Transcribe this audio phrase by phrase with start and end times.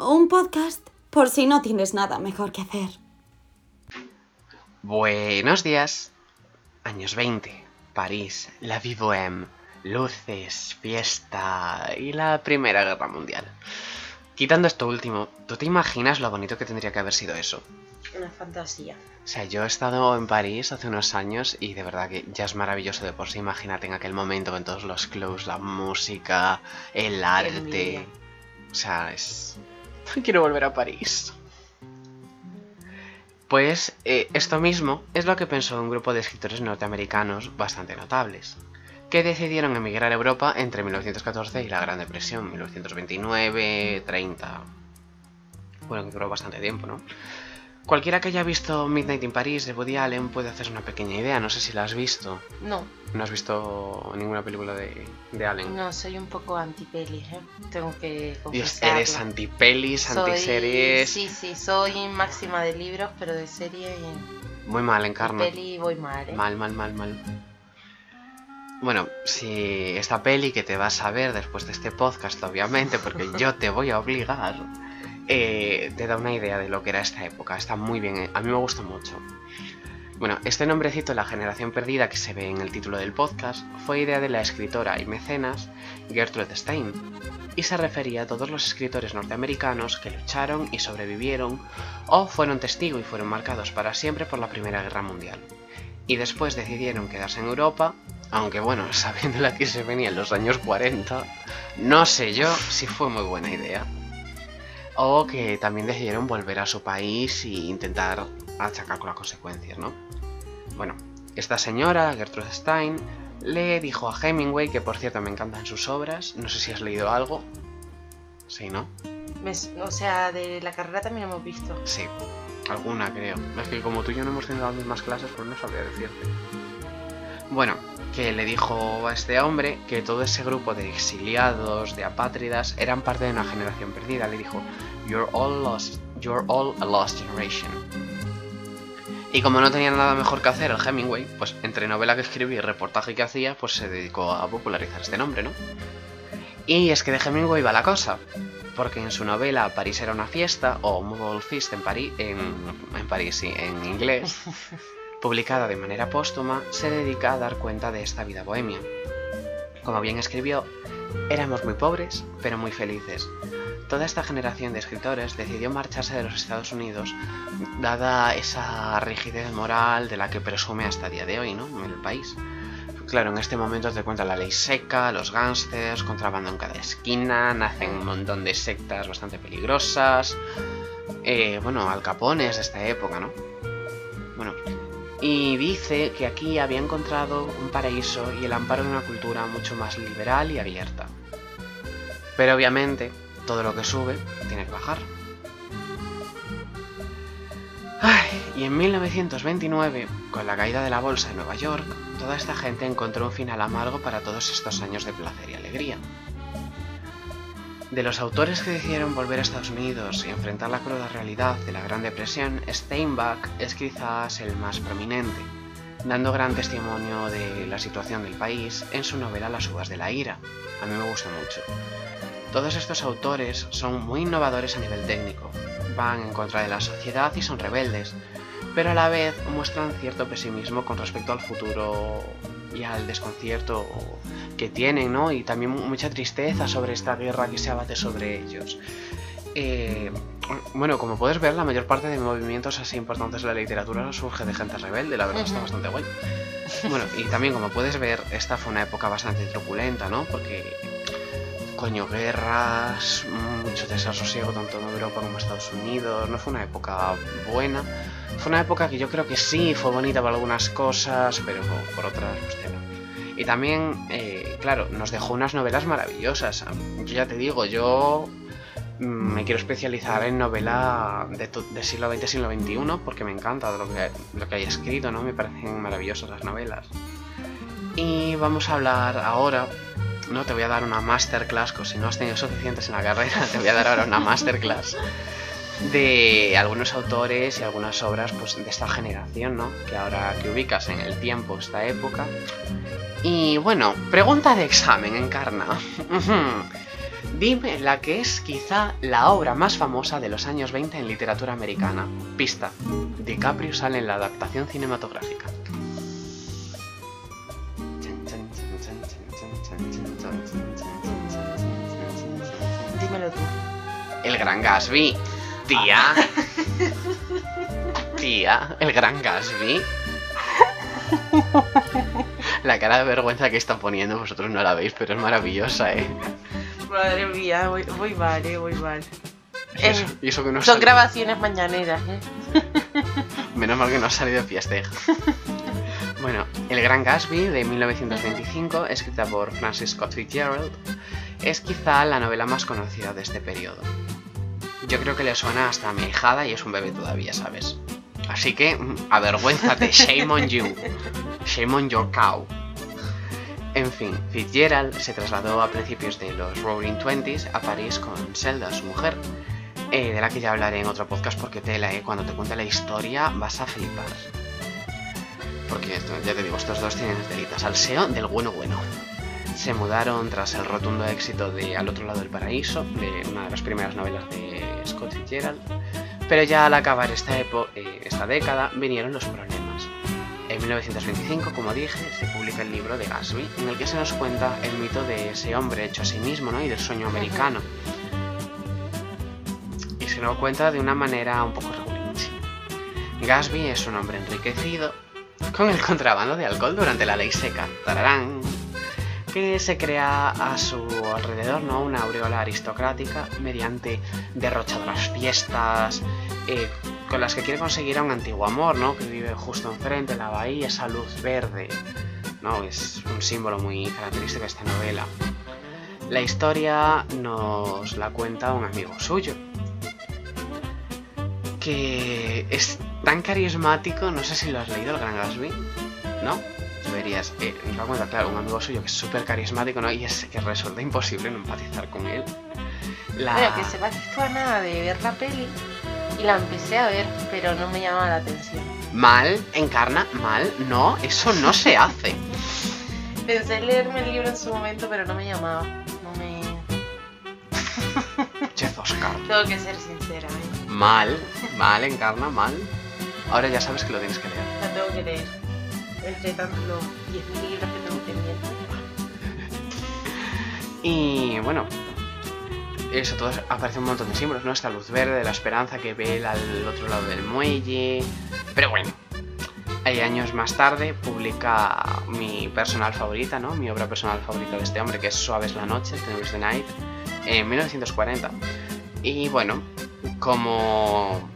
[0.00, 2.88] Un podcast por si no tienes nada mejor que hacer.
[4.80, 6.12] Buenos días.
[6.84, 9.46] Años 20, París, la Vie Bohème,
[9.82, 13.44] luces, fiesta y la Primera Guerra Mundial.
[14.36, 17.60] Quitando esto último, ¿tú te imaginas lo bonito que tendría que haber sido eso?
[18.16, 18.94] Una fantasía.
[19.24, 22.44] O sea, yo he estado en París hace unos años y de verdad que ya
[22.44, 23.40] es maravilloso de por sí.
[23.40, 26.62] Imagínate en aquel momento con todos los clubs, la música,
[26.94, 28.06] el arte.
[28.70, 29.58] O sea, es...
[30.24, 31.32] Quiero volver a París.
[33.48, 38.58] Pues eh, esto mismo es lo que pensó un grupo de escritores norteamericanos bastante notables,
[39.08, 44.64] que decidieron emigrar a Europa entre 1914 y la Gran Depresión, 1929, 30...
[45.88, 47.00] Bueno, que duró bastante tiempo, ¿no?
[47.88, 51.40] Cualquiera que haya visto Midnight in Paris de Woody Allen puede hacerse una pequeña idea,
[51.40, 52.38] no sé si la has visto.
[52.60, 52.84] No,
[53.14, 55.74] ¿No has visto ninguna película de, de Allen?
[55.74, 57.40] no, soy un poco anti-peli, ¿eh?
[57.72, 61.08] Tengo que Dios, eres anti-pelis, anti-series...
[61.08, 65.44] Sí, sí, soy máxima de libros, pero de serie y Muy mal, Encarna.
[65.44, 66.34] peli voy mal, ¿eh?
[66.34, 67.18] Mal, mal, mal, mal.
[68.82, 73.30] Bueno, si esta peli que te vas a ver después de este podcast, obviamente, porque
[73.38, 74.56] yo te voy a obligar,
[75.28, 77.56] eh, te da una idea de lo que era esta época.
[77.56, 79.20] Está muy bien, eh, a mí me gusta mucho.
[80.18, 84.00] Bueno, este nombrecito, La generación perdida, que se ve en el título del podcast, fue
[84.00, 85.68] idea de la escritora y mecenas
[86.12, 86.92] Gertrude Stein,
[87.54, 91.60] y se refería a todos los escritores norteamericanos que lucharon y sobrevivieron
[92.08, 95.38] o fueron testigo y fueron marcados para siempre por la Primera Guerra Mundial
[96.08, 97.94] y después decidieron quedarse en Europa,
[98.32, 101.22] aunque bueno, sabiendo la que se venía en los años 40,
[101.76, 103.86] no sé yo si fue muy buena idea.
[105.00, 108.26] O que también decidieron volver a su país e intentar
[108.58, 109.92] achacar con las consecuencias, ¿no?
[110.76, 110.96] Bueno,
[111.36, 112.96] esta señora, Gertrude Stein,
[113.40, 116.80] le dijo a Hemingway, que por cierto me encantan sus obras, no sé si has
[116.80, 117.44] leído algo.
[118.48, 118.88] Sí, ¿no?
[119.44, 121.80] Me o sea, de la carrera también hemos visto.
[121.84, 122.02] Sí,
[122.68, 123.36] alguna creo.
[123.62, 125.82] Es que como tú y yo no hemos tenido las mismas clases, pues no sabría
[125.82, 126.26] decirte.
[127.50, 127.76] Bueno,
[128.14, 133.00] que le dijo a este hombre que todo ese grupo de exiliados, de apátridas, eran
[133.02, 134.28] parte de una generación perdida.
[134.28, 134.60] Le dijo,
[135.08, 137.70] You're all lost, you're all a lost generation.
[139.32, 142.58] Y como no tenía nada mejor que hacer el Hemingway, pues entre novela que escribía
[142.58, 145.50] y reportaje que hacía, pues se dedicó a popularizar este nombre, ¿no?
[146.66, 148.18] Y es que de Hemingway va la cosa
[148.78, 152.38] porque en su novela París era una fiesta, o Movable Feast en, París, en,
[152.96, 154.40] en París, sí, en inglés,
[155.20, 158.78] publicada de manera póstuma, se dedica a dar cuenta de esta vida bohemia.
[159.82, 160.64] Como bien escribió,
[161.28, 163.28] éramos muy pobres, pero muy felices.
[163.88, 167.14] Toda esta generación de escritores decidió marcharse de los Estados Unidos,
[167.80, 171.66] dada esa rigidez moral de la que presume hasta el día de hoy, ¿no?
[171.82, 172.36] En el país.
[173.06, 177.54] Claro, en este momento te cuenta la ley seca, los gángsters, contrabando en cada esquina,
[177.54, 180.36] nacen un montón de sectas bastante peligrosas.
[181.24, 183.32] Eh, bueno, Al Capone es de esta época, ¿no?
[184.36, 184.52] Bueno,
[185.22, 189.74] y dice que aquí había encontrado un paraíso y el amparo de una cultura mucho
[189.76, 191.06] más liberal y abierta.
[192.36, 193.10] Pero obviamente,
[193.48, 194.98] todo lo que sube tiene que bajar.
[198.02, 201.82] Ay, y en 1929, con la caída de la bolsa en Nueva York,
[202.18, 205.96] toda esta gente encontró un final amargo para todos estos años de placer y alegría.
[207.90, 211.72] De los autores que decidieron volver a Estados Unidos y enfrentar la cruda realidad de
[211.72, 215.40] la Gran Depresión, Steinbach es quizás el más prominente,
[216.04, 220.12] dando gran testimonio de la situación del país en su novela Las uvas de la
[220.12, 220.38] ira.
[220.82, 221.62] A mí me gusta mucho.
[222.52, 225.50] Todos estos autores son muy innovadores a nivel técnico,
[225.96, 228.14] van en contra de la sociedad y son rebeldes,
[228.74, 232.22] pero a la vez muestran cierto pesimismo con respecto al futuro
[232.74, 233.86] y al desconcierto
[234.56, 235.32] que tienen, ¿no?
[235.32, 238.78] Y también mucha tristeza sobre esta guerra que se abate sobre ellos.
[239.54, 240.10] Eh,
[240.74, 244.44] bueno, como puedes ver, la mayor parte de movimientos así importantes de la literatura surge
[244.44, 246.04] de gente rebelde, la verdad está bastante guay.
[246.88, 250.24] Bueno, y también como puedes ver, esta fue una época bastante truculenta, ¿no?
[250.24, 250.76] Porque,
[251.78, 253.24] coño, guerras,
[253.64, 257.14] mucho desasosiego tanto en Europa como en Estados Unidos, no fue una época
[257.52, 257.84] buena.
[258.38, 261.62] Fue una época que yo creo que sí fue bonita por algunas cosas, pero
[261.94, 263.40] por otras, hostia, no.
[263.40, 266.64] Y también, eh, claro, nos dejó unas novelas maravillosas.
[267.04, 268.28] Yo ya te digo, yo
[268.98, 271.48] mm, me quiero especializar en novela de,
[271.84, 275.22] siglo XX, siglo XXI, porque me encanta lo que, lo que haya escrito, ¿no?
[275.22, 276.88] Me parecen maravillosas las novelas.
[277.94, 279.68] Y vamos a hablar ahora,
[280.30, 280.44] ¿no?
[280.44, 283.46] Te voy a dar una masterclass, que si no has tenido suficientes en la carrera,
[283.52, 284.96] te voy a dar ahora una masterclass
[285.92, 289.70] de algunos autores y algunas obras pues, de esta generación, ¿no?
[289.88, 292.26] Que ahora que ubicas en el tiempo, esta época.
[293.22, 295.66] Y bueno, pregunta de examen, Encarna.
[297.38, 301.52] Dime la que es quizá la obra más famosa de los años 20 en literatura
[301.52, 302.06] americana.
[302.36, 302.70] Pista.
[303.18, 305.46] DiCaprio sale en la adaptación cinematográfica.
[314.28, 315.16] El Gran Gatsby.
[315.66, 316.14] Tía.
[318.16, 319.80] Tía, el Gran Gatsby.
[322.62, 326.06] La cara de vergüenza que están poniendo, vosotros no la veis, pero es maravillosa, eh.
[326.90, 329.00] Madre mía, voy, voy mal, eh, voy mal.
[329.78, 332.20] Eso, y eso que no Son grabaciones mañaneras, ¿eh?
[333.56, 334.90] Menos mal que no ha salido de fiesteja.
[336.20, 340.70] bueno, El Gran Gatsby de 1925, escrita por Francis Scott Fitzgerald,
[341.42, 343.80] es quizá la novela más conocida de este periodo.
[344.86, 347.78] Yo creo que le suena hasta a mi hijada y es un bebé todavía, ¿sabes?
[348.28, 350.74] Así que, mm, avergüénzate, shame on you.
[351.44, 352.46] Shame on your cow.
[353.74, 358.72] En fin, Fitzgerald se trasladó a principios de los Roaring Twenties a París con Zelda,
[358.72, 359.16] su mujer,
[359.90, 362.56] eh, de la que ya hablaré en otro podcast porque tela, eh, cuando te cuente
[362.56, 364.06] la historia vas a flipar.
[365.68, 367.62] Porque ya te digo, estos dos tienen telitas.
[367.62, 368.78] Salseo del bueno bueno.
[369.54, 373.50] Se mudaron tras el rotundo éxito de Al otro lado del paraíso, de una de
[373.50, 374.57] las primeras novelas de
[374.88, 375.60] Scott Fitzgerald.
[376.28, 379.88] Pero ya al acabar esta, epo- eh, esta década vinieron los problemas.
[380.48, 384.12] En 1925, como dije, se publica el libro de Gatsby, en el que se nos
[384.14, 386.62] cuenta el mito de ese hombre hecho a sí mismo ¿no?
[386.62, 387.60] y del sueño americano.
[390.00, 392.30] Y se lo cuenta de una manera un poco regulinchi.
[393.22, 394.92] Gatsby es un hombre enriquecido
[395.56, 397.66] con el contrabando de alcohol durante la ley seca.
[397.84, 398.40] Tararán.
[399.58, 401.82] Se crea a su alrededor ¿no?
[401.82, 404.00] una aureola aristocrática mediante
[404.34, 406.02] derrochadoras fiestas
[406.46, 406.70] eh,
[407.10, 408.96] con las que quiere conseguir a un antiguo amor, ¿no?
[408.96, 411.68] Que vive justo enfrente de la bahía, esa luz verde,
[412.40, 412.62] ¿no?
[412.62, 415.04] Es un símbolo muy característico de esta novela.
[416.08, 419.34] La historia nos la cuenta un amigo suyo,
[421.60, 425.50] que es tan carismático, no sé si lo has leído, el Gran Gatsby,
[426.24, 426.57] ¿no?
[426.90, 427.54] Deberías, eh,
[427.86, 429.90] cuenta, claro, un amigo suyo que es súper carismático, ¿no?
[429.90, 432.24] Y es que resulta imposible no empatizar con él.
[433.16, 433.32] La...
[433.34, 435.46] Bueno, que sepas que estuve a nada de ver la peli
[436.18, 438.62] y la empecé a ver, pero no me llamaba la atención.
[438.92, 442.14] Mal, encarna, mal, no, eso no se hace.
[443.26, 445.62] Pensé en leerme el libro en su momento, pero no me llamaba.
[446.02, 446.40] No me.
[448.54, 449.14] Chef Oscar.
[449.26, 450.66] Tengo que ser sincera, ¿eh?
[450.66, 451.18] Mal,
[451.56, 452.54] mal, encarna, mal.
[453.30, 454.42] Ahora ya sabes que lo tienes que leer.
[454.62, 455.37] La tengo que leer.
[456.08, 457.98] Entre tanto los 10.000 libros que tengo.
[460.82, 461.66] Y bueno,
[462.92, 464.52] eso, todo aparece un montón de símbolos, ¿no?
[464.52, 468.02] Esta luz verde, la esperanza que ve al otro lado del muelle.
[468.54, 468.90] Pero bueno,
[469.84, 473.54] hay años más tarde publica mi personal favorita, ¿no?
[473.54, 475.96] Mi obra personal favorita de este hombre, que es Suaves la noche,
[476.30, 476.64] the Night,
[477.26, 478.30] en 1940.
[479.02, 479.62] Y bueno,
[480.18, 481.28] como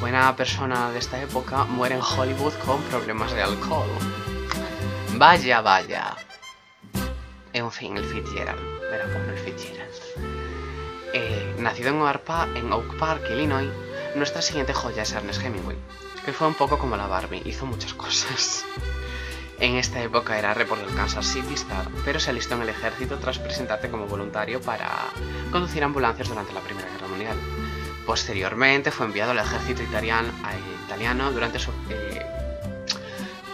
[0.00, 3.88] buena persona de esta época, muere en Hollywood con problemas de alcohol.
[5.16, 6.16] Vaya, vaya.
[7.52, 8.60] En fin, el Fitzgerald.
[8.90, 9.92] Verá como el Fitzgerald.
[11.14, 13.70] Eh, nacido en Oak, Pa- en Oak Park, Illinois,
[14.14, 15.76] nuestra siguiente joya es Ernest Hemingway,
[16.24, 18.64] que fue un poco como la Barbie, hizo muchas cosas.
[19.58, 23.18] En esta época era reportero del Kansas City Star, pero se alistó en el ejército
[23.18, 24.88] tras presentarse como voluntario para
[25.50, 27.36] conducir ambulancias durante la Primera Guerra Mundial.
[28.08, 30.30] Posteriormente fue enviado al ejército italiano,
[30.86, 31.70] italiano durante su...
[31.90, 32.24] eh,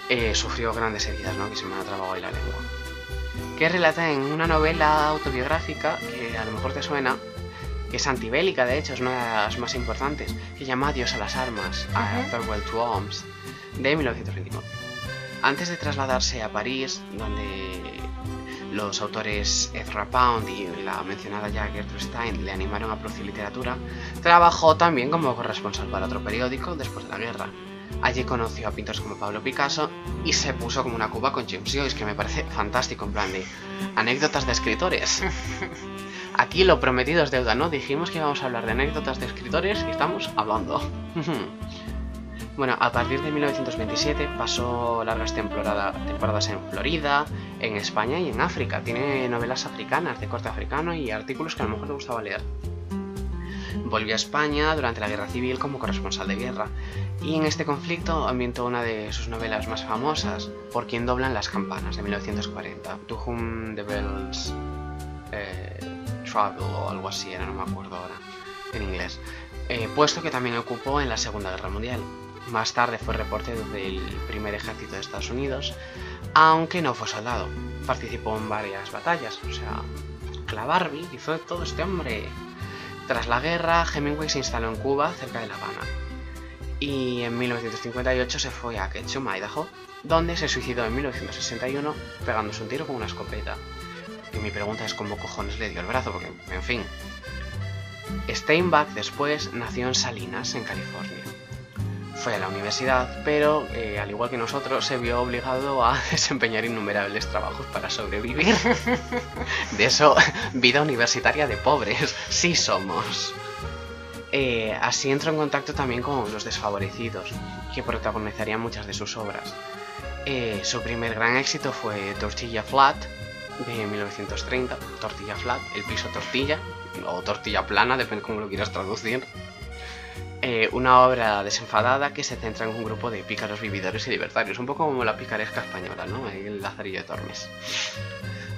[0.09, 1.51] eh, sufrió grandes heridas, ¿no?
[1.51, 2.55] Que se me ha trabado ahí la lengua.
[3.59, 7.17] Que relata en una novela autobiográfica que a lo mejor te suena,
[7.91, 11.19] que es antibélica, de hecho, es una de las más importantes, que llama Adiós a
[11.19, 12.23] las armas, a.
[12.31, 13.25] Farewell to Arms,
[13.77, 14.65] de 1929.
[15.43, 18.04] Antes de trasladarse a París, donde
[18.75, 23.77] los autores Ezra Pound y la mencionada ya Gertrude Stein le animaron a producir literatura,
[24.23, 27.47] trabajó también como corresponsal para otro periódico después de la guerra.
[28.03, 29.89] Allí conoció a pintores como Pablo Picasso
[30.25, 33.33] y se puso como una cuba con James Joyce, que me parece fantástico, en plan
[33.33, 33.45] de
[33.95, 35.23] anécdotas de escritores.
[36.37, 37.71] Aquí lo prometido es deuda, ¿no?
[37.71, 40.83] Dijimos que íbamos a hablar de anécdotas de escritores y estamos hablando.
[42.57, 47.25] bueno, a partir de 1927 pasó largas temporada- temporadas en Florida,
[47.61, 48.81] en España y en África.
[48.83, 52.41] Tiene novelas africanas de corte africano y artículos que a lo mejor le gustaba leer.
[53.87, 56.69] Volvió a España durante la Guerra Civil como corresponsal de guerra
[57.21, 61.49] y en este conflicto ambientó una de sus novelas más famosas, Por quien doblan las
[61.49, 64.53] campanas, de 1940, To Whom the Bells
[65.33, 65.79] eh,
[66.31, 68.15] Travel o algo así no me acuerdo ahora,
[68.73, 69.21] en inglés,
[69.69, 72.01] eh, puesto que también ocupó en la Segunda Guerra Mundial.
[72.49, 75.75] Más tarde fue reportero del primer ejército de Estados Unidos,
[76.35, 77.49] aunque no fue soldado.
[77.87, 79.83] Participó en varias batallas, o sea,
[80.55, 82.25] la Barbie, hizo todo este hombre.
[83.09, 85.81] Tras la guerra, Hemingway se instaló en Cuba, cerca de La Habana.
[86.81, 89.67] Y en 1958 se fue a Ketchum, Idaho,
[90.03, 93.57] donde se suicidó en 1961 pegándose un tiro con una escopeta.
[94.33, 96.83] Y mi pregunta es cómo cojones le dio el brazo, porque, en fin.
[98.29, 101.34] Steinbach después nació en Salinas, en California.
[102.15, 106.65] Fue a la universidad, pero eh, al igual que nosotros, se vio obligado a desempeñar
[106.65, 108.55] innumerables trabajos para sobrevivir.
[109.77, 110.15] De eso,
[110.53, 113.35] vida universitaria de pobres, sí somos.
[114.33, 117.31] Eh, así entró en contacto también con los desfavorecidos,
[117.75, 119.55] que protagonizarían muchas de sus obras.
[120.27, 122.97] Eh, su primer gran éxito fue Tortilla Flat,
[123.67, 124.77] de 1930.
[125.01, 126.59] Tortilla Flat, el piso tortilla,
[127.07, 129.25] o tortilla plana, depende cómo lo quieras traducir.
[130.47, 134.59] Eh, una obra desenfadada que se centra en un grupo de pícaros vividores y libertarios,
[134.59, 136.29] un poco como la picaresca española, ¿no?
[136.29, 137.49] El Lazarillo de Tormes.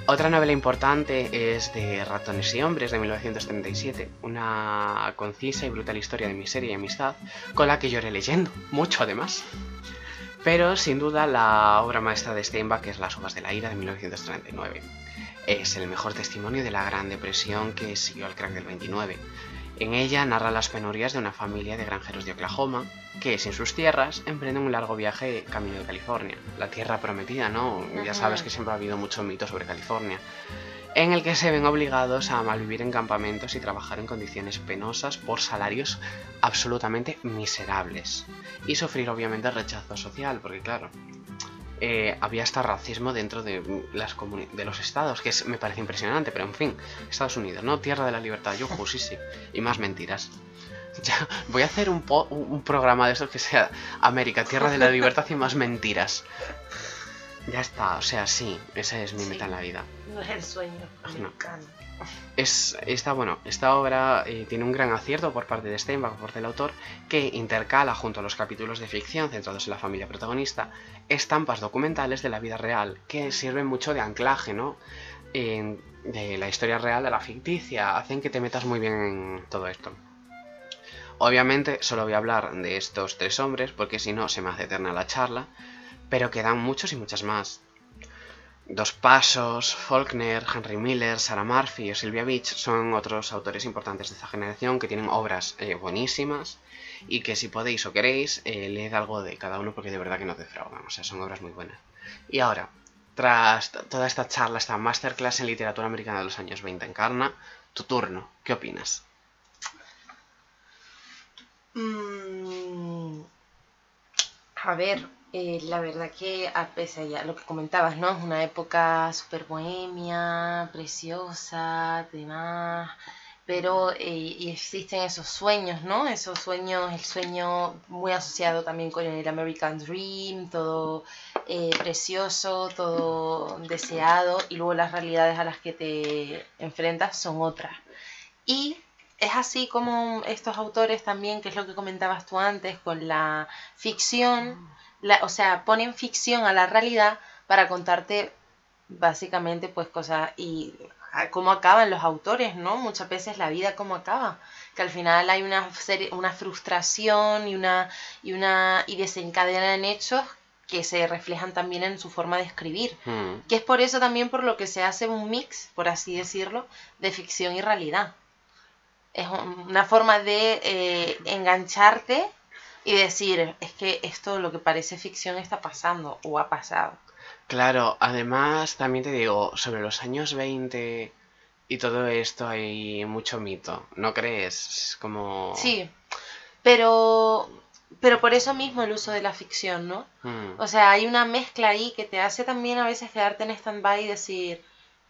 [0.05, 6.27] Otra novela importante es de Ratones y Hombres de 1937, una concisa y brutal historia
[6.27, 7.15] de miseria y amistad
[7.53, 9.45] con la que lloré leyendo, mucho además.
[10.43, 13.75] Pero sin duda la obra maestra de Steinbach es Las uvas de la ira de
[13.75, 14.81] 1939.
[15.47, 19.15] Es el mejor testimonio de la Gran Depresión que siguió al crack del 29
[19.79, 22.85] en ella narra las penurias de una familia de granjeros de Oklahoma
[23.19, 26.37] que, sin sus tierras, emprenden un largo viaje camino de California.
[26.57, 27.85] La tierra prometida, ¿no?
[28.03, 30.19] Ya sabes que siempre ha habido mucho mito sobre California.
[30.95, 35.17] En el que se ven obligados a malvivir en campamentos y trabajar en condiciones penosas
[35.17, 35.99] por salarios
[36.41, 38.25] absolutamente miserables.
[38.65, 40.89] Y sufrir, obviamente, rechazo social, porque, claro,
[41.81, 43.61] eh, había hasta racismo dentro de,
[43.93, 44.15] las
[44.53, 46.77] de los estados, que me parece impresionante, pero en fin,
[47.09, 47.79] Estados Unidos, ¿no?
[47.79, 49.17] Tierra de la libertad, yo, sí, sí,
[49.53, 50.29] y más mentiras.
[51.03, 53.69] Ya, voy a hacer un, un programa de eso que sea
[54.01, 56.23] América, Tierra de la Libertad y más mentiras.
[57.51, 59.83] Ya está, o sea, sí, esa es mi meta en la vida.
[60.13, 60.89] No es el sueño.
[62.35, 66.21] Es, esta, bueno, esta obra eh, tiene un gran acierto por parte de Steinbach, por
[66.21, 66.71] parte del autor,
[67.07, 70.71] que intercala junto a los capítulos de ficción centrados en la familia protagonista
[71.07, 74.77] estampas documentales de la vida real que sirven mucho de anclaje, ¿no?
[75.33, 79.67] de la historia real a la ficticia, hacen que te metas muy bien en todo
[79.67, 79.91] esto.
[81.19, 84.63] Obviamente solo voy a hablar de estos tres hombres porque si no se me hace
[84.63, 85.47] eterna la charla,
[86.09, 87.61] pero quedan muchos y muchas más.
[88.69, 94.15] Dos Pasos, Faulkner, Henry Miller, Sarah Murphy o Sylvia Beach son otros autores importantes de
[94.15, 96.59] esta generación que tienen obras eh, buenísimas
[97.07, 100.17] y que si podéis o queréis eh, leed algo de cada uno porque de verdad
[100.19, 101.79] que no defraudan, o sea, son obras muy buenas.
[102.27, 102.69] Y ahora,
[103.15, 107.33] tras toda esta charla, esta masterclass en literatura americana de los años 20 encarna,
[107.73, 109.05] tu turno, ¿qué opinas?
[111.73, 113.21] Mm,
[114.63, 118.09] a ver, eh, la verdad que a pesar de lo que comentabas, ¿no?
[118.09, 122.89] Es una época súper bohemia, preciosa, demás,
[123.45, 126.07] pero eh, existen esos sueños, ¿no?
[126.07, 131.03] Esos sueños, el sueño muy asociado también con el American Dream, todo
[131.47, 137.75] eh, precioso, todo deseado, y luego las realidades a las que te enfrentas son otras.
[138.45, 138.77] Y
[139.17, 143.47] es así como estos autores también, que es lo que comentabas tú antes, con la
[143.75, 144.69] ficción
[145.21, 148.31] o sea, ponen ficción a la realidad para contarte
[148.89, 150.73] básicamente pues cosas y
[151.31, 152.77] cómo acaban los autores, ¿no?
[152.77, 154.39] Muchas veces la vida cómo acaba,
[154.75, 155.69] que al final hay una
[156.11, 157.89] una frustración y una
[158.21, 160.23] y una y desencadenan hechos
[160.67, 163.47] que se reflejan también en su forma de escribir, hmm.
[163.47, 166.67] que es por eso también por lo que se hace un mix, por así decirlo,
[166.99, 168.13] de ficción y realidad.
[169.13, 172.29] Es una forma de eh, engancharte
[172.87, 176.93] y decir, es que esto lo que parece ficción está pasando o ha pasado.
[177.47, 181.11] Claro, además también te digo, sobre los años 20
[181.67, 184.67] y todo esto hay mucho mito, ¿no crees?
[184.69, 185.53] Es como...
[185.57, 185.89] Sí,
[186.63, 187.49] pero,
[187.99, 190.07] pero por eso mismo el uso de la ficción, ¿no?
[190.23, 190.57] Mm.
[190.57, 194.05] O sea, hay una mezcla ahí que te hace también a veces quedarte en stand-by
[194.05, 194.63] y decir,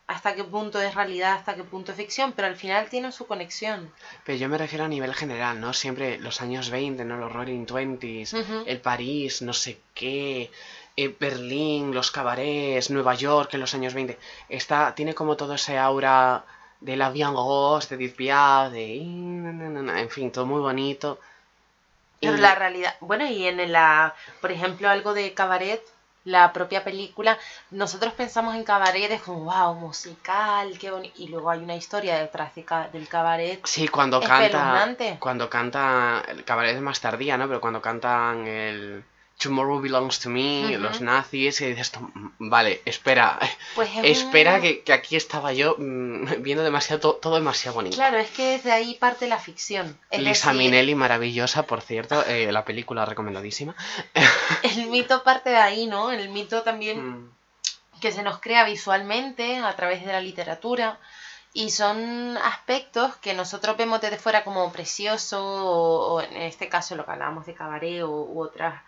[0.07, 3.27] hasta qué punto es realidad, hasta qué punto es ficción, pero al final tienen su
[3.27, 3.91] conexión.
[4.23, 5.73] Pero yo me refiero a nivel general, ¿no?
[5.73, 7.17] Siempre los años 20, ¿no?
[7.17, 8.33] Los Roaring Twenties,
[8.65, 10.49] el París, no sé qué,
[10.95, 14.17] eh, Berlín, los cabarets, Nueva York en los años 20.
[14.47, 16.45] Está, tiene como todo ese aura
[16.79, 18.95] de la Bien Ghost, de Piaf, de...
[18.95, 21.19] En fin, todo muy bonito.
[22.21, 22.95] Pero la realidad...
[23.01, 24.15] Bueno, y en la...
[24.41, 25.83] Por ejemplo, algo de cabaret
[26.27, 27.37] la propia película,
[27.71, 31.15] nosotros pensamos en cabaret es como, wow, musical, qué bonito.
[31.17, 33.61] Y luego hay una historia detrás del cabaret.
[33.65, 34.95] Sí, cuando canta.
[35.19, 36.21] Cuando canta.
[36.27, 37.47] El cabaret es más tardía, ¿no?
[37.47, 39.03] Pero cuando cantan el.
[39.39, 40.79] Tomorrow Belongs to Me, Ujú.
[40.81, 43.37] los nazis, y dices, "Mm, vale, espera,
[43.75, 47.75] Pues es espera un- que, que aquí estaba yo mm, viendo demasiado, to- todo demasiado
[47.75, 47.95] bonito.
[47.97, 49.95] Claro, es que desde ahí parte la ficción.
[50.09, 53.75] Es Lisa decir, Minnelli, maravillosa, por cierto, eh, la película recomendadísima.
[54.63, 56.11] El mito parte de ahí, ¿no?
[56.11, 57.31] El mito también Mm,
[58.01, 60.99] que se nos crea visualmente a través de la literatura
[61.53, 66.95] y son aspectos que nosotros vemos desde fuera como precioso o, o en este caso
[66.95, 68.81] lo que hablábamos de cabaret o, u otras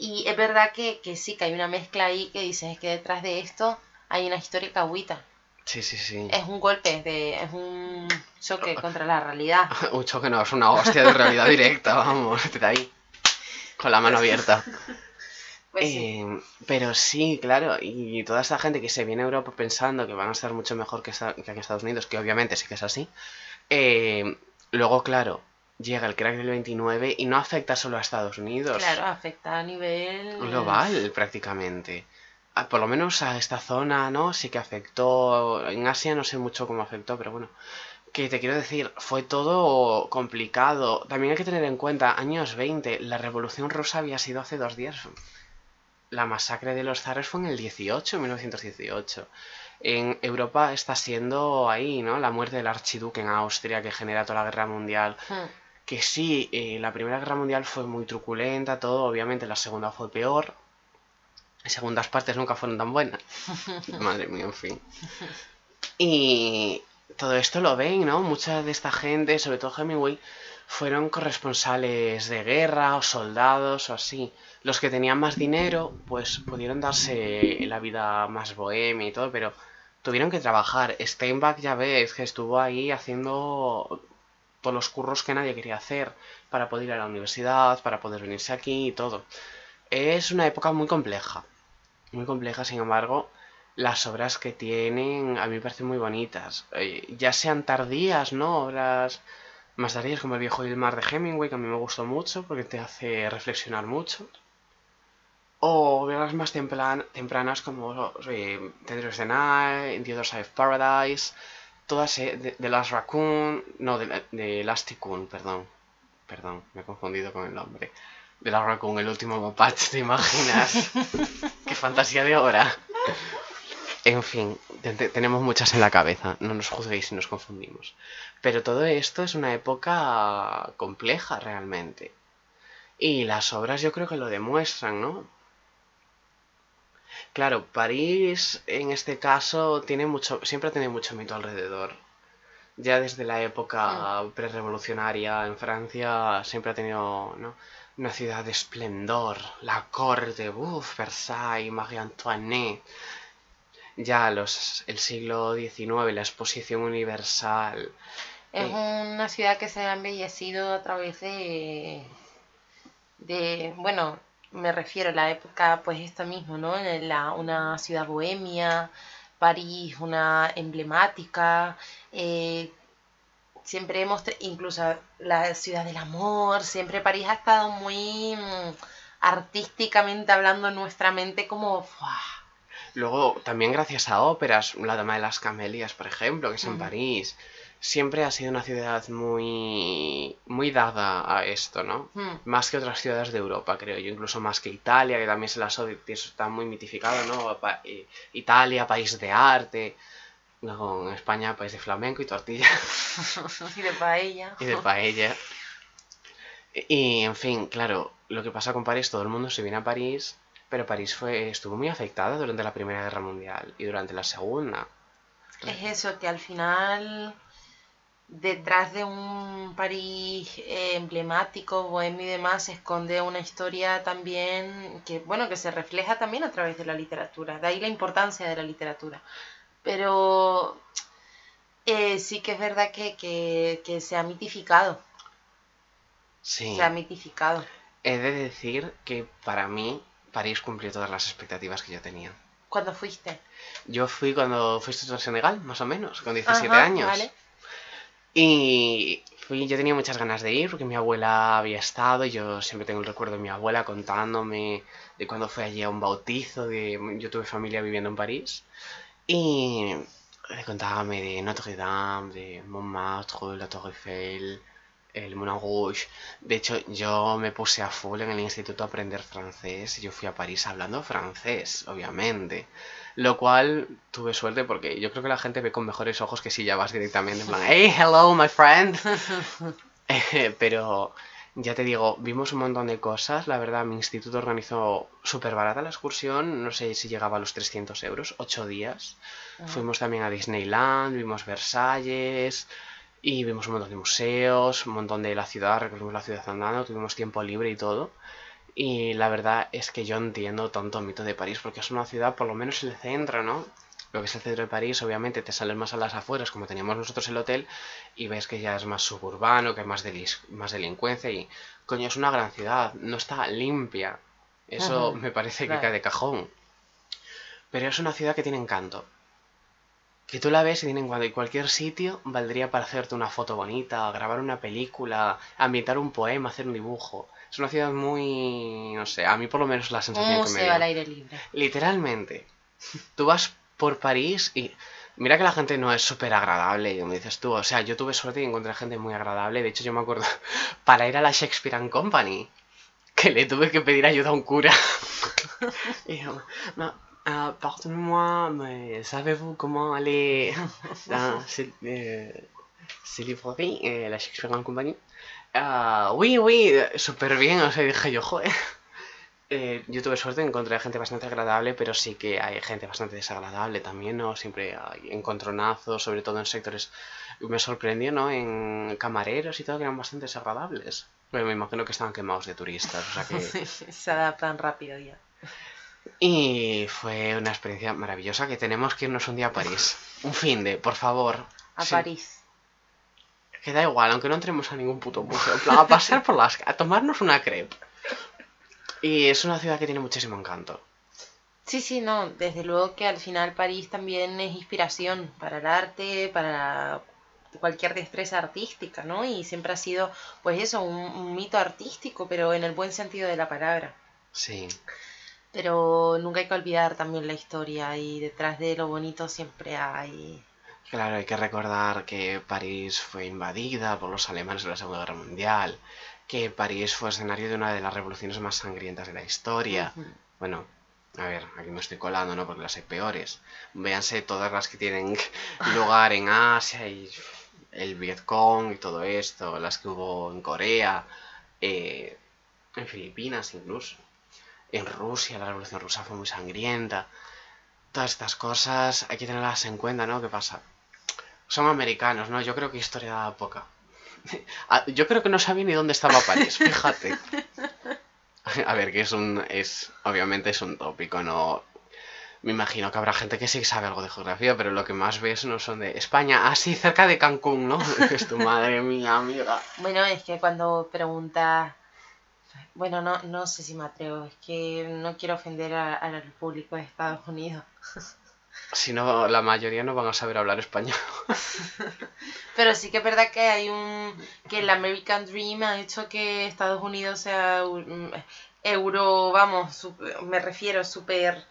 [0.00, 3.22] y es verdad que, que sí que hay una mezcla ahí que dices que detrás
[3.22, 3.78] de esto
[4.08, 5.22] hay una historia cagüita
[5.64, 6.26] Sí, sí, sí.
[6.32, 8.08] es un golpe de es un
[8.40, 12.66] choque contra la realidad Un choque no, es una hostia de realidad directa, vamos, de
[12.66, 12.92] ahí.
[13.76, 14.64] Con la mano abierta.
[15.72, 15.98] pues sí.
[15.98, 20.14] Eh, pero sí, claro, y toda esta gente que se viene a Europa pensando que
[20.14, 22.74] van a estar mucho mejor que, que aquí en Estados Unidos, que obviamente sí que
[22.74, 23.08] es así,
[23.68, 24.36] eh,
[24.72, 25.40] luego, claro,
[25.80, 29.62] llega el crack del 29 y no afecta solo a Estados Unidos, claro afecta a
[29.62, 32.04] nivel global prácticamente.
[32.54, 34.32] Ah, Por lo menos a esta zona, ¿no?
[34.32, 35.68] Sí que afectó.
[35.68, 37.48] En Asia no sé mucho cómo afectó, pero bueno.
[38.12, 41.06] Que te quiero decir, fue todo complicado.
[41.08, 44.74] También hay que tener en cuenta, años 20, la revolución rusa había sido hace dos
[44.74, 44.96] días.
[46.10, 49.28] La masacre de los zares fue en el 18, 1918.
[49.78, 52.18] En Europa está siendo ahí, ¿no?
[52.18, 55.16] La muerte del archiduque en Austria que genera toda la guerra mundial.
[55.28, 55.46] Hmm.
[55.90, 60.08] Que sí, eh, la Primera Guerra Mundial fue muy truculenta, todo, obviamente la Segunda fue
[60.08, 60.54] peor.
[61.64, 63.20] Las segundas partes nunca fueron tan buenas.
[63.98, 64.80] Madre mía, en fin.
[65.98, 66.80] Y
[67.16, 68.22] todo esto lo ven, ¿no?
[68.22, 70.20] Mucha de esta gente, sobre todo Hemingway,
[70.68, 74.32] fueron corresponsales de guerra o soldados o así.
[74.62, 79.52] Los que tenían más dinero, pues pudieron darse la vida más bohemia y todo, pero
[80.02, 80.96] tuvieron que trabajar.
[81.00, 84.04] Steinbach ya ves que estuvo ahí haciendo
[84.60, 86.12] todos los curros que nadie quería hacer
[86.50, 89.24] para poder ir a la universidad, para poder venirse aquí y todo.
[89.90, 91.44] Es una época muy compleja,
[92.12, 93.30] muy compleja, sin embargo,
[93.76, 96.66] las obras que tienen a mí me parecen muy bonitas.
[96.72, 98.66] Eh, ya sean tardías, ¿no?
[98.66, 99.20] Obras
[99.76, 102.04] más tardías como El viejo y el mar de Hemingway, que a mí me gustó
[102.04, 104.28] mucho porque te hace reflexionar mucho.
[105.60, 111.34] O obras más tempranas como eh, Tenders the Night, The Other Side of Paradise,
[111.90, 114.64] todas eh, de, de Last Raccoon, no, de, la- de
[115.30, 115.66] perdón.
[116.26, 117.90] Perdón, me he confundido con el nombre.
[118.40, 120.90] De Last Raccoon, el último mapache, ¿te imaginas?
[121.66, 122.74] ¡Qué fantasía de obra!
[124.04, 127.94] En fin, te- te- tenemos muchas en la cabeza, no nos juzguéis si nos confundimos.
[128.40, 132.12] Pero todo esto es una época compleja realmente.
[132.98, 135.24] Y las obras yo creo que lo demuestran, ¿no?
[137.32, 141.94] Claro, París en este caso tiene mucho, siempre tiene mucho mito alrededor.
[142.76, 147.54] Ya desde la época prerevolucionaria en Francia siempre ha tenido, ¿no?
[147.98, 152.82] Una ciudad de esplendor, la corte, uff, Versailles, Marie Antoinette.
[153.96, 157.92] Ya los, el siglo XIX, la exposición universal.
[158.52, 158.72] Es Sí.
[158.72, 162.04] una ciudad que se ha embellecido a través de,
[163.18, 164.18] de, bueno,
[164.52, 166.76] me refiero a la época, pues esto mismo, ¿no?
[166.76, 168.90] En La, una ciudad bohemia,
[169.38, 171.76] París, una emblemática,
[172.12, 172.72] eh,
[173.64, 178.74] siempre hemos, incluso la ciudad del amor, siempre París ha estado muy mm,
[179.20, 182.18] artísticamente hablando en nuestra mente como, ¡fua!
[182.94, 186.78] Luego, también gracias a óperas, La Dama de las Camelias, por ejemplo, que es en.
[186.78, 187.36] París,
[187.80, 192.10] siempre ha sido una ciudad muy, muy dada a esto, ¿no?
[192.14, 195.48] Mm, Más que otras ciudades de Europa, creo yo, incluso más que Italia, que también
[195.48, 197.58] se odia, eso está muy mitificado, ¿no?
[197.58, 199.96] Pa- eh, Italia, país de arte,
[200.62, 202.68] luego en España, país de flamenco y tortilla
[203.76, 204.56] y de paella.
[204.60, 205.36] y de paella.
[206.88, 209.84] Y, en fin, claro, lo que pasa con París, todo el mundo se viene a
[209.84, 210.36] París,
[210.68, 214.86] pero París fue, estuvo muy afectada durante la Primera Guerra Mundial y durante la Segunda.
[215.66, 217.34] Es eso, que al final,
[218.30, 225.18] detrás de un París eh, emblemático, bohemio y demás, se esconde una historia también que,
[225.20, 227.58] bueno, que se refleja también a través de la literatura.
[227.58, 229.20] De ahí la importancia de la literatura.
[229.82, 230.80] Pero
[231.86, 235.00] eh, sí que es verdad que, que, que se ha mitificado.
[236.42, 236.76] Sí.
[236.76, 237.64] Se ha mitificado.
[238.02, 242.32] He de decir que para mí París cumplió todas las expectativas que yo tenía.
[242.68, 243.38] ¿Cuándo fuiste?
[243.86, 247.06] Yo fui cuando fuiste a Senegal, más o menos, con 17 Ajá, años.
[247.08, 247.32] vale.
[248.32, 252.86] Y yo tenía muchas ganas de ir porque mi abuela había estado y yo siempre
[252.86, 254.84] tengo el recuerdo de mi abuela contándome
[255.18, 258.64] de cuando fue allí a un bautizo, de yo tuve familia viviendo en París.
[259.26, 259.94] Y
[260.66, 264.60] contábame de Notre Dame, de Montmartre, la Torre Eiffel,
[265.14, 266.06] el Moulin Rouge.
[266.40, 270.00] De hecho, yo me puse a full en el instituto a aprender francés.
[270.00, 272.66] Yo fui a París hablando francés, obviamente.
[273.16, 276.50] Lo cual tuve suerte porque yo creo que la gente ve con mejores ojos que
[276.50, 278.98] si ya vas directamente en plan, hey, hello, my friend.
[280.32, 281.14] Eh, pero
[281.54, 283.46] ya te digo, vimos un montón de cosas.
[283.46, 286.64] La verdad, mi instituto organizó súper barata la excursión.
[286.64, 289.16] No sé si llegaba a los 300 euros, 8 días.
[289.58, 289.66] Ah.
[289.66, 292.66] Fuimos también a Disneyland, vimos Versalles.
[293.22, 296.84] Y vimos un montón de museos, un montón de la ciudad, recorrimos la ciudad andando,
[296.84, 298.10] tuvimos tiempo libre y todo.
[298.74, 302.06] Y la verdad es que yo entiendo tanto el mito de París, porque es una
[302.06, 303.66] ciudad, por lo menos el centro, ¿no?
[304.12, 306.66] Lo que es el centro de París, obviamente te sales más a las afueras, como
[306.66, 307.66] teníamos nosotros el hotel,
[308.16, 311.48] y ves que ya es más suburbano, que hay más, delis- más delincuencia, y
[311.86, 314.18] coño, es una gran ciudad, no está limpia.
[314.68, 316.48] Eso Ajá, me parece que cae de cajón.
[317.70, 319.04] Pero es una ciudad que tiene encanto.
[320.30, 323.56] Que tú la ves y tiene encanto, y cualquier sitio valdría para hacerte una foto
[323.56, 327.28] bonita, grabar una película, ambientar un poema, hacer un dibujo.
[327.50, 328.92] Es una ciudad muy...
[328.94, 330.72] no sé, a mí por lo menos la Un sensación que me dio.
[330.72, 331.36] al aire libre.
[331.52, 332.46] Literalmente.
[333.16, 334.70] Tú vas por París y
[335.16, 337.52] mira que la gente no es súper agradable, como dices tú.
[337.52, 339.62] O sea, yo tuve suerte y encontré gente muy agradable.
[339.64, 340.24] De hecho, yo me acuerdo
[340.84, 342.48] para ir a la Shakespeare and Company
[343.16, 344.72] que le tuve que pedir ayuda a un cura.
[346.06, 346.40] y yo,
[346.76, 350.54] "Ma- pardonnez-moi, mais savez-vous comment aller
[351.08, 352.30] dans cette, euh,
[353.04, 354.96] cette librairie, eh, la Shakespeare and Company?
[355.54, 357.60] Ah, oui, oui, súper bien.
[357.62, 358.52] O sea, dije yo, joder.
[359.52, 363.80] Eh, yo tuve suerte, encontré gente bastante agradable, pero sí que hay gente bastante desagradable
[363.80, 364.36] también, ¿no?
[364.36, 366.92] Siempre hay encontronazos, sobre todo en sectores...
[367.40, 368.30] Me sorprendió, ¿no?
[368.30, 371.08] En camareros y todo, que eran bastante desagradables.
[371.32, 373.40] Pero me imagino que estaban quemados de turistas, o sea que...
[373.66, 375.18] Se adaptan rápido ya.
[376.18, 379.96] Y fue una experiencia maravillosa que tenemos que irnos un día a París.
[380.22, 381.46] Un fin de, por favor.
[381.76, 382.40] A Sí, París.
[383.62, 385.54] Que da igual, aunque no entremos a ningún puto museo.
[385.54, 386.58] En plan, a pasar por las...
[386.64, 387.76] a tomarnos una crepe.
[389.02, 390.80] Y es una ciudad que tiene muchísimo encanto.
[391.66, 396.28] Sí, sí, no, desde luego que al final París también es inspiración para el arte,
[396.32, 397.00] para
[397.60, 399.24] cualquier destreza artística, ¿no?
[399.24, 400.10] Y siempre ha sido,
[400.42, 403.94] pues eso, un, un mito artístico, pero en el buen sentido de la palabra.
[404.32, 404.68] Sí.
[405.52, 410.42] Pero nunca hay que olvidar también la historia y detrás de lo bonito siempre hay...
[410.90, 415.14] Claro, hay que recordar que París fue invadida por los alemanes en la Segunda Guerra
[415.14, 415.78] Mundial,
[416.26, 419.92] que París fue escenario de una de las revoluciones más sangrientas de la historia.
[420.40, 420.64] Bueno,
[421.16, 422.46] a ver, aquí me estoy colando, ¿no?
[422.46, 423.40] Porque las hay peores.
[423.74, 425.16] Véanse todas las que tienen
[425.74, 427.08] lugar en Asia y
[427.72, 431.04] el Vietcong y todo esto, las que hubo en Corea,
[431.60, 432.16] eh,
[432.76, 433.96] en Filipinas incluso.
[434.72, 437.06] En Rusia, la revolución rusa fue muy sangrienta.
[437.92, 440.20] Todas estas cosas hay que tenerlas en cuenta, ¿no?
[440.20, 440.60] ¿Qué pasa?
[441.48, 442.40] Son americanos, ¿no?
[442.40, 443.64] Yo creo que historia da poca.
[444.68, 447.18] Ah, Yo creo que no sabía ni dónde estaba París, fíjate.
[448.66, 449.44] A ver, que es un.
[449.48, 449.90] es.
[450.04, 451.62] Obviamente es un tópico, no.
[452.42, 455.20] Me imagino que habrá gente que sí sabe algo de geografía, pero lo que más
[455.20, 457.78] ves no son de España, así cerca de Cancún, ¿no?
[458.10, 459.60] Es tu madre mía, amiga.
[459.78, 461.74] Bueno, es que cuando preguntas...
[462.74, 466.76] Bueno, no, no sé si me atrevo, es que no quiero ofender a- al público
[466.76, 467.64] de Estados Unidos.
[468.72, 470.96] Si no, la mayoría no van a saber hablar español.
[472.56, 474.14] Pero sí que es verdad que hay un
[474.48, 478.12] que el American Dream ha hecho que Estados Unidos sea un-
[478.62, 479.88] euro, vamos,
[480.22, 481.44] me refiero súper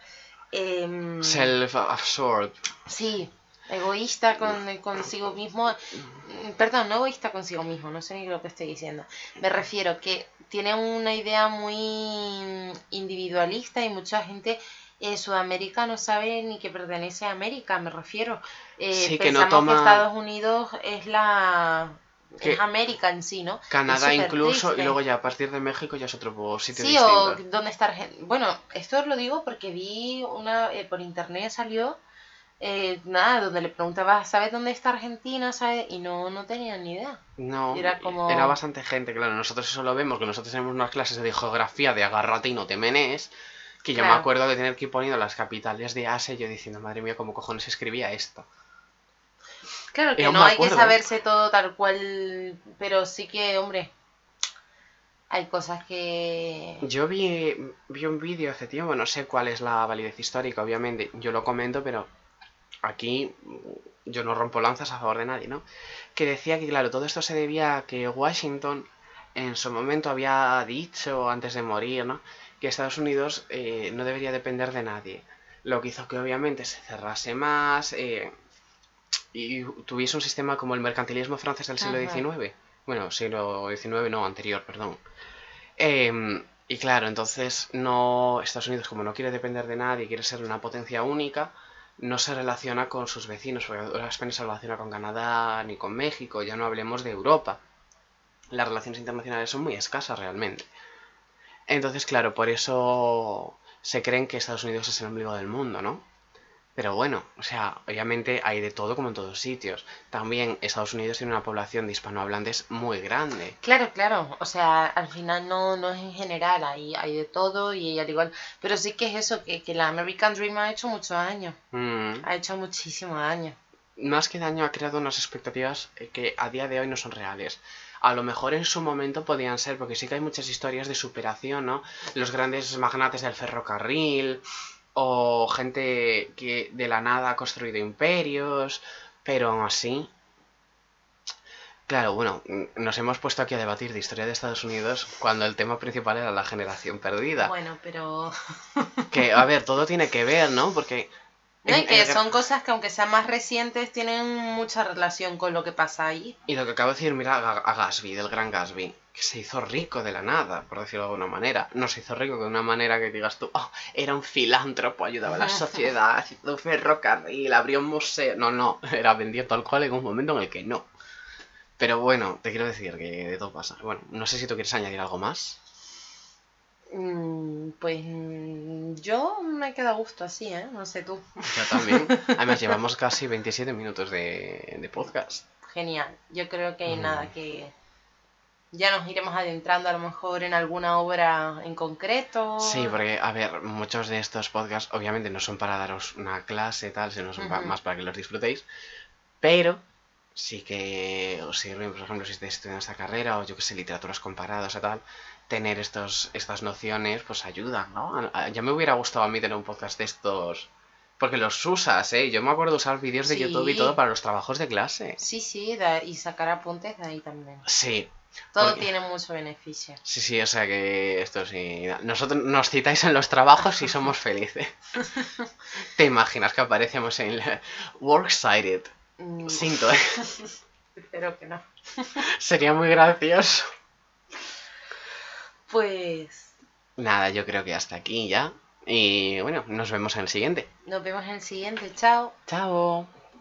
[0.52, 2.52] em, Self-absorbed.
[2.86, 3.28] sí,
[3.70, 8.48] egoísta con consigo mismo, mm, perdón, no egoísta consigo mismo, no sé ni lo que
[8.48, 9.04] estoy diciendo.
[9.40, 14.58] Me refiero que tiene una idea muy individualista y mucha gente
[15.00, 18.40] eh, Sudamérica no sabe ni que pertenece a América, me refiero.
[18.78, 21.92] Eh, Sí, que no pensamos que toma- Estados Unidos es la
[22.38, 23.60] Que- es América en sí, ¿no?
[23.70, 24.82] Canadá incluso, triste.
[24.82, 27.24] y luego ya a partir de México ya es otro sitio Sí, distinto.
[27.24, 28.24] o dónde está Argentina.
[28.26, 31.96] Bueno, esto lo digo porque vi una, eh, por internet salió,
[32.60, 35.52] eh, nada, donde le preguntaba, ¿sabes dónde está Argentina?
[35.52, 35.86] ¿Sabes?
[35.88, 37.18] Y no, no tenía ni idea.
[37.38, 39.32] No, Era como- era bastante gente, claro.
[39.34, 42.66] Nosotros eso lo vemos, que nosotros tenemos unas clases de geografía de agárrate y no
[42.66, 43.30] te menes.
[43.82, 46.46] Que yo me acuerdo de tener que ir poniendo las capitales de Asia y yo
[46.48, 48.44] diciendo, madre mía, ¿cómo cojones escribía esto?
[49.92, 53.90] Claro que no hay que saberse todo tal cual, pero sí que, hombre,
[55.30, 56.76] hay cosas que...
[56.82, 57.56] Yo vi,
[57.88, 61.42] vi un vídeo hace tiempo, no sé cuál es la validez histórica, obviamente, yo lo
[61.42, 62.06] comento, pero
[62.82, 63.34] aquí
[64.04, 65.62] yo no rompo lanzas a favor de nadie, ¿no?
[66.14, 68.86] Que decía que, claro, todo esto se debía a que Washington
[69.34, 72.20] en su momento había dicho, antes de morir, ¿no?
[72.60, 75.22] Que Estados Unidos eh, no debería depender de nadie.
[75.62, 78.32] Lo que hizo que obviamente se cerrase más eh,
[79.32, 82.10] y tuviese un sistema como el mercantilismo francés del siglo Ajá.
[82.10, 82.52] XIX.
[82.86, 84.98] Bueno, siglo XIX, no, anterior, perdón.
[85.76, 90.42] Em, y claro, entonces no Estados Unidos, como no quiere depender de nadie, quiere ser
[90.42, 91.52] una potencia única,
[92.00, 96.42] no se relaciona con sus vecinos, porque España se relaciona con Canadá ni con México,
[96.42, 97.60] ya no hablemos de Europa.
[98.50, 100.64] Las relaciones internacionales son muy escasas realmente.
[101.66, 106.02] Entonces, claro, por eso se creen que Estados Unidos es el ombligo del mundo, ¿no?
[106.74, 109.84] Pero bueno, o sea, obviamente hay de todo como en todos sitios.
[110.08, 113.54] También Estados Unidos tiene una población de hispanohablantes muy grande.
[113.60, 114.36] Claro, claro.
[114.38, 118.08] O sea, al final no, no es en general, hay, hay de todo y al
[118.08, 118.32] igual.
[118.60, 121.54] Pero sí que es eso, que, que la American Dream ha hecho muchos años.
[121.72, 122.14] Mm.
[122.24, 123.54] Ha hecho muchísimos años.
[123.96, 127.10] Más que daño ha creado unas expectativas eh, que a día de hoy no son
[127.10, 127.60] reales.
[128.00, 130.94] A lo mejor en su momento podían ser, porque sí que hay muchas historias de
[130.94, 131.82] superación, ¿no?
[132.14, 134.40] Los grandes magnates del ferrocarril,
[134.94, 138.82] o gente que de la nada ha construido imperios,
[139.24, 140.08] pero aún así...
[141.86, 142.40] Claro, bueno,
[142.76, 146.18] nos hemos puesto aquí a debatir de historia de Estados Unidos cuando el tema principal
[146.18, 147.48] era la generación perdida.
[147.48, 148.32] Bueno, pero...
[149.10, 150.72] Que, a ver, todo tiene que ver, ¿no?
[150.72, 151.10] Porque...
[151.64, 155.52] No, y que en- son cosas que aunque sean más recientes tienen mucha relación con
[155.52, 156.38] lo que pasa ahí.
[156.46, 159.38] Y lo que acabo de decir, mira a a Gatsby, del gran Gatsby, que se
[159.38, 161.68] hizo rico de la nada, por decirlo de alguna manera.
[161.74, 165.36] No se hizo rico de una manera que digas tú, oh, era un filántropo, ayudaba
[165.36, 168.34] a la sociedad, hizo un ferrocarril, abrió un museo.
[168.36, 170.86] No, no, era vendido tal cual en un momento en el que no.
[171.76, 173.76] Pero bueno, te quiero decir que de todo pasa.
[173.82, 175.60] Bueno, no sé si tú quieres añadir algo más.
[176.92, 180.66] Mm, Pues mm, yo me quedo a gusto así, ¿eh?
[180.72, 181.20] No sé tú.
[181.36, 182.06] Yo también.
[182.38, 185.44] Además, llevamos casi 27 minutos de, de podcast.
[185.74, 186.08] Genial.
[186.30, 187.00] Yo creo que Mm.
[187.02, 187.70] nada, que
[188.72, 192.58] ya nos iremos adentrando a lo mejor en alguna obra en concreto.
[192.60, 196.90] Sí, porque, a ver, muchos de estos podcasts obviamente no son para daros una clase
[196.90, 198.64] tal, sino son pa- más para que los disfrutéis.
[199.40, 199.78] Pero
[200.34, 203.74] sí que os sirven, por ejemplo, si estáis estudiando esta carrera o yo que sé,
[203.74, 205.00] literaturas comparadas o tal,
[205.48, 208.30] tener estos, estas nociones pues ayudan, ¿no?
[208.52, 210.68] Ya me hubiera gustado a mí tener un podcast de estos...
[211.18, 212.30] Porque los usas, ¿eh?
[212.30, 213.42] Yo me acuerdo usar vídeos de Sí.
[213.42, 215.16] YouTube y todo para los trabajos de clase.
[215.18, 217.60] Sí, sí, y sacar apuntes de ahí también.
[217.66, 218.08] Sí,
[218.52, 219.94] Todo Porque- tiene mucho beneficio.
[220.02, 221.84] sí, sí, o sea que esto sí.
[222.02, 224.66] Nosotros nos citáis en los trabajos y somos felices.
[225.96, 227.60] ¿Te imaginas que aparecemos en el
[228.00, 228.82] Works Cited?
[229.18, 229.98] Mm, Sinto, ¿eh?
[230.96, 231.62] Espero que no.
[232.38, 233.64] Sería muy gracioso.
[235.70, 236.50] Pues
[236.96, 238.52] Nada, yo creo que hasta aquí ya.
[238.86, 240.68] Y bueno, nos vemos en el siguiente.
[240.86, 241.92] nos vemos en el siguiente.
[241.94, 242.32] Chao.
[242.46, 243.06] Chao.